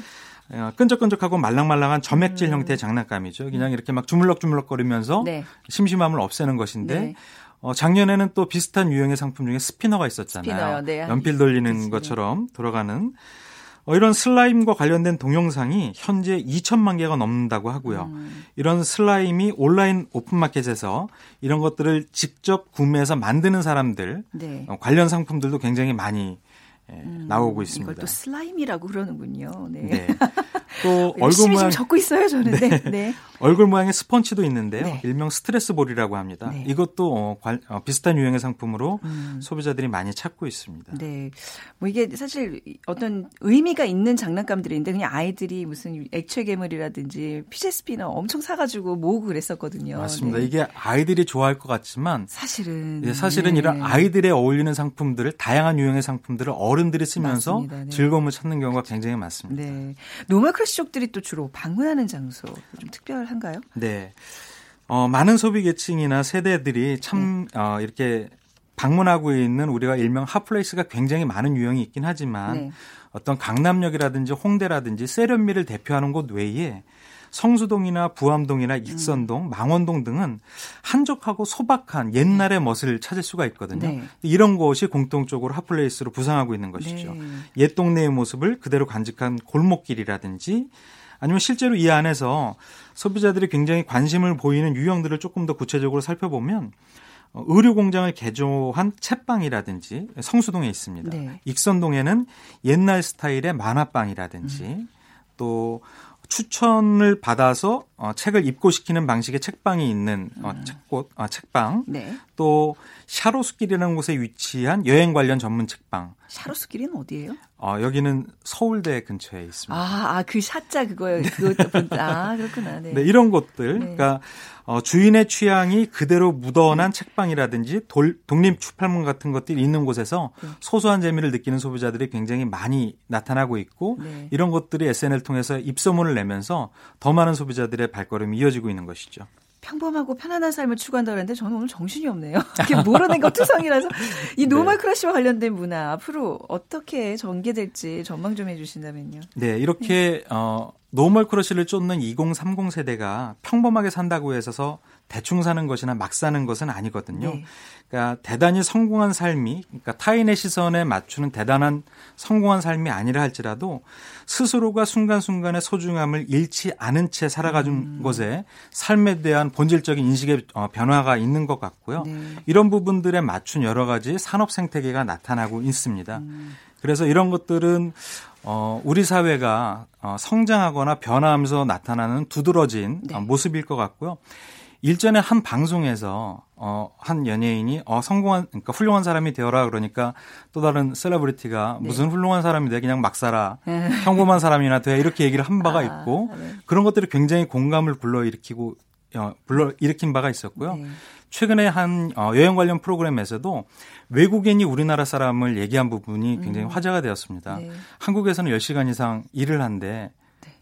[0.52, 2.52] 어, 끈적끈적하고 말랑말랑한 점액질 음.
[2.54, 3.50] 형태의 장난감이죠.
[3.50, 5.44] 그냥 이렇게 막 주물럭주물럭거리면서 네.
[5.68, 7.14] 심심함을 없애는 것인데 네.
[7.60, 10.50] 어, 작년에는 또 비슷한 유형의 상품 중에 스피너가 있었잖아요.
[10.50, 11.00] 스피너요, 네.
[11.08, 13.12] 연필 돌리는 것처럼 돌아가는 어,
[13.86, 18.10] 이런 슬라임과 관련된 동영상이 현재 2천만 개가 넘는다고 하고요.
[18.12, 18.44] 음.
[18.56, 21.08] 이런 슬라임이 온라인 오픈마켓에서
[21.40, 24.64] 이런 것들을 직접 구매해서 만드는 사람들 네.
[24.68, 26.38] 어, 관련 상품들도 굉장히 많이 예,
[27.04, 27.92] 음, 나오고 있습니다.
[27.92, 29.68] 이걸 또 슬라임이라고 그러는군요.
[29.70, 29.80] 네.
[29.82, 30.06] 네.
[30.82, 32.52] 또 얼굴 모양 적고 있어요 저는.
[32.52, 32.68] 네.
[32.68, 32.90] 네.
[32.90, 33.14] 네.
[33.40, 34.84] 얼굴 모양의 스펀지도 있는데요.
[34.84, 35.00] 네.
[35.04, 36.50] 일명 stress ball이라고 합니다.
[36.50, 36.64] 네.
[36.66, 39.40] 이것도 어, 관, 어, 비슷한 유형의 상품으로 음.
[39.42, 40.94] 소비자들이 많이 찾고 있습니다.
[40.98, 41.30] 네.
[41.78, 48.40] 뭐 이게 사실 어떤 의미가 있는 장난감들인데 그냥 아이들이 무슨 액체 괴물이라든지 fidget spinner 엄청
[48.40, 49.98] 사가지고 모으고 그랬었거든요.
[49.98, 50.38] 맞습니다.
[50.38, 50.44] 네.
[50.44, 53.84] 이게 아이들이 좋아할 것 같지만 사실은 예, 사실은 이런 네.
[53.84, 57.88] 아이들에 어울리는 상품들을 다양한 유형의 상품들을 어른 들이 쓰면서 네.
[57.88, 59.62] 즐거움을 찾는 경우가 굉장히 많습니다.
[59.62, 59.94] 네.
[60.28, 63.60] normal crush족들이 또 주로 방문하는 장소 좀 특별한가요?
[63.74, 64.12] 네.
[64.88, 67.58] 어, 많은 소비 계층이나 세대들이 참 네.
[67.58, 68.28] 어, 이렇게
[68.76, 72.72] 방문하고 있는 우리가 일명 hot place가 굉장히 많은 유형이 있긴 하지만 네.
[73.12, 76.82] 어떤 강남역이라든지 홍대라든지 세련미를 대표하는 곳 외에
[77.30, 78.84] 성수동이나 부암동이나 음.
[78.84, 79.50] 익선동, 음.
[79.50, 80.40] 망원동 등은
[80.82, 82.64] 한적하고 소박한 옛날의 네.
[82.64, 83.88] 멋을 찾을 수가 있거든요.
[83.88, 84.02] 네.
[84.22, 87.14] 이런 곳이 공통적으로 hot place로 부상하고 있는 것이죠.
[87.14, 87.22] 네.
[87.58, 90.68] 옛 동네의 모습을 그대로 간직한 골목길이라든지
[91.20, 92.56] 아니면 실제로 이 안에서
[92.94, 96.72] 소비자들이 굉장히 관심을 보이는 유형들을 조금 더 구체적으로 살펴보면
[97.32, 101.10] 어, 의류 공장을 개조한 채빵이라든지 성수동에 있습니다.
[101.10, 101.40] 네.
[101.44, 102.26] 익선동에는
[102.64, 104.88] 옛날 스타일의 만화빵이라든지 음.
[105.36, 105.80] 또
[106.30, 110.64] 추천을 받아서 어, 책을 입고시키는 방식의 책방이 있는 어, 음.
[110.64, 111.84] 책곳, 어, 책방.
[111.86, 112.16] 네.
[112.36, 116.14] 또 샤로스길이라는 곳에 위치한 여행 관련 전문 책방.
[116.28, 117.36] 샤로스길은 어디예요?
[117.58, 119.74] 어, 여기는 서울대 근처에 있습니다.
[119.74, 121.20] 아, 아 그 샤자 그거요.
[121.22, 121.68] 그것도
[122.00, 122.80] 아, 그렇구나.
[122.80, 122.92] 네.
[122.94, 123.72] 네 이런 곳들.
[123.74, 123.78] 네.
[123.80, 124.20] 그러니까
[124.70, 130.48] 어, 주인의 취향이 그대로 묻어난 책방이라든지 돌, 독립 출판물 같은 것들이 있는 곳에서 네.
[130.60, 134.28] 소소한 재미를 느끼는 소비자들이 굉장히 많이 나타나고 있고 네.
[134.30, 139.26] 이런 것들이 SNL 통해서 입소문을 내면서 더 많은 소비자들의 발걸음이 이어지고 있는 것이죠.
[139.60, 142.38] 평범하고 편안한 삶을 추구한다 그랬는데 저는 오늘 정신이 없네요.
[142.64, 143.88] 이게 모르는 것 투성이라서
[144.36, 144.46] 이 네.
[144.46, 144.82] normal 네.
[144.82, 149.20] crush와 관련된 문화 앞으로 어떻게 전개될지 전망 좀 해주신다면요.
[149.36, 150.24] 네, 이렇게 네.
[150.30, 154.78] 어, normal crush를 쫓는 2030 세대가 평범하게 산다고 해서
[155.10, 157.34] 대충 사는 것이나 막 사는 것은 아니거든요.
[157.34, 157.44] 네.
[157.88, 161.82] 그러니까 대단히 성공한 삶이 그러니까 타인의 시선에 맞추는 대단한
[162.14, 163.82] 성공한 삶이 아니라 할지라도
[164.26, 168.00] 스스로가 순간순간의 소중함을 잃지 않은 채 살아가준 음.
[168.04, 172.04] 것에 삶에 대한 본질적인 인식의 어, 변화가 있는 것 같고요.
[172.06, 172.36] 네.
[172.46, 176.18] 이런 부분들에 맞춘 여러 가지 산업 생태계가 나타나고 있습니다.
[176.18, 176.56] 음.
[176.80, 177.92] 그래서 이런 것들은
[178.44, 183.16] 어, 우리 사회가 어, 성장하거나 변화하면서 나타나는 두드러진 네.
[183.16, 184.16] 어, 모습일 것 같고요.
[184.82, 190.14] 일전에 한 방송에서 어, 한 연예인이 어, 성공한, 그러니까 훌륭한 사람이 되어라 그러니까
[190.52, 191.86] 또 다른 celebrity가 네.
[191.86, 193.58] 무슨 훌륭한 사람이 돼 그냥 막 살아.
[193.66, 193.88] 네.
[194.04, 196.54] 평범한 사람이나 돼 이렇게 얘기를 한 바가 아, 있고 네.
[196.66, 198.76] 그런 것들이 굉장히 공감을 불러일으키고
[199.16, 200.76] 어, 불러 일으킨 바가 있었고요.
[200.76, 200.86] 네.
[201.30, 203.64] 최근에 한 어, 여행 관련 프로그램에서도
[204.08, 206.70] 외국인이 우리나라 사람을 얘기한 부분이 굉장히 음.
[206.70, 207.56] 화제가 되었습니다.
[207.56, 207.70] 네.
[207.98, 210.10] 한국에서는 10시간 이상 일을 한데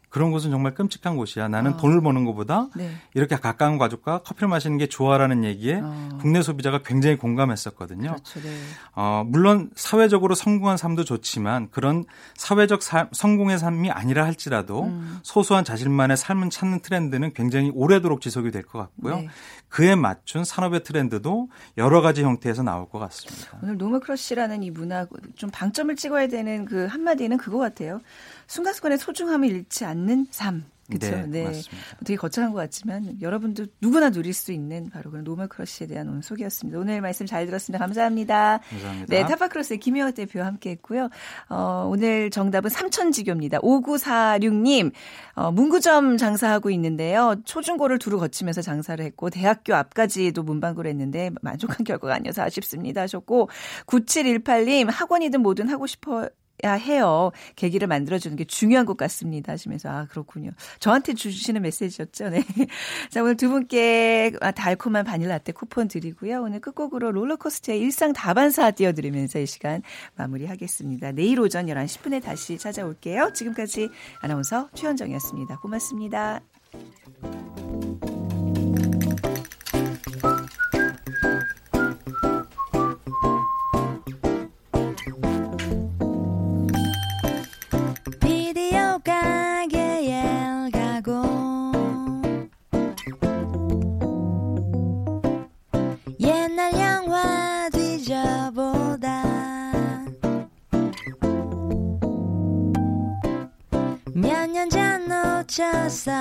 [0.09, 1.49] 그런 곳은 정말 끔찍한 곳이야.
[1.49, 1.77] 나는 어.
[1.77, 2.91] 돈을 버는 것보다 네.
[3.15, 6.19] 이렇게 가까운 가족과 커피를 마시는 게 좋아라는 얘기에 어.
[6.21, 8.11] 국내 소비자가 굉장히 공감했었거든요.
[8.11, 8.57] 그렇죠, 네.
[8.95, 12.05] 어, 물론 사회적으로 성공한 삶도 좋지만 그런
[12.37, 15.19] 사회적 삶, 성공의 삶이 아니라 할지라도 음.
[15.23, 19.17] 소소한 자신만의 삶을 찾는 트렌드는 굉장히 오래도록 지속이 될 것 같고요.
[19.17, 19.29] 네.
[19.69, 23.59] 그에 맞춘 산업의 트렌드도 여러 가지 형태에서 나올 것 같습니다.
[23.63, 28.01] 오늘 normal crush라는 이 문화 좀 방점을 찍어야 되는 그 한마디는 그거 같아요.
[28.47, 30.65] 순간순간의 소중함을 잃지 않는 삶.
[30.91, 31.17] 그렇죠.
[31.17, 31.45] 네, 네.
[31.45, 31.87] 맞습니다.
[32.05, 36.23] 되게 거창한 것 같지만 여러분도 누구나 누릴 수 있는 바로 그런 normal crush에 대한 오늘
[36.23, 36.79] 소개였습니다.
[36.79, 37.85] 오늘 말씀 잘 들었습니다.
[37.85, 38.61] 감사합니다.
[38.71, 39.07] 감사합니다.
[39.09, 41.11] 네, 타파크로스의 김효아 대표와 함께했고요.
[41.51, 43.59] 어, 오늘 정답은 삼천지교입니다.
[43.59, 44.93] 5946님
[45.35, 47.37] 어, 문구점 장사하고 있는데요.
[47.45, 53.51] 초중고를 두루 거치면서 장사를 했고 대학교 앞까지도 문방구를 했는데 만족한 결과가 아니어서 아쉽습니다 하셨고
[53.87, 56.29] 9718님 학원이든 뭐든 하고 싶어
[56.65, 57.31] 야 해요.
[57.57, 59.53] 계기를 만들어주는 게 중요한 것 같습니다.
[59.53, 60.51] 하시면서 아 그렇군요.
[60.81, 62.31] 저한테 주시는 메시지였죠.
[62.31, 62.43] 네.
[63.11, 66.43] 자 오늘 두 분께 아, 달콤한 바닐라 라떼 쿠폰 드리고요.
[66.43, 69.83] 오늘 끝곡으로 롤러코스터의 일상 다반사 띄워드리면서 이 시간
[70.17, 71.13] 마무리하겠습니다.
[71.13, 73.33] 내일 오전 11시 10분에 다시 찾아올게요.
[73.35, 73.89] 지금까지
[74.21, 75.59] 아나운서 최현정이었습니다.
[75.59, 76.41] 고맙습니다.
[105.59, 106.18] 놓쳤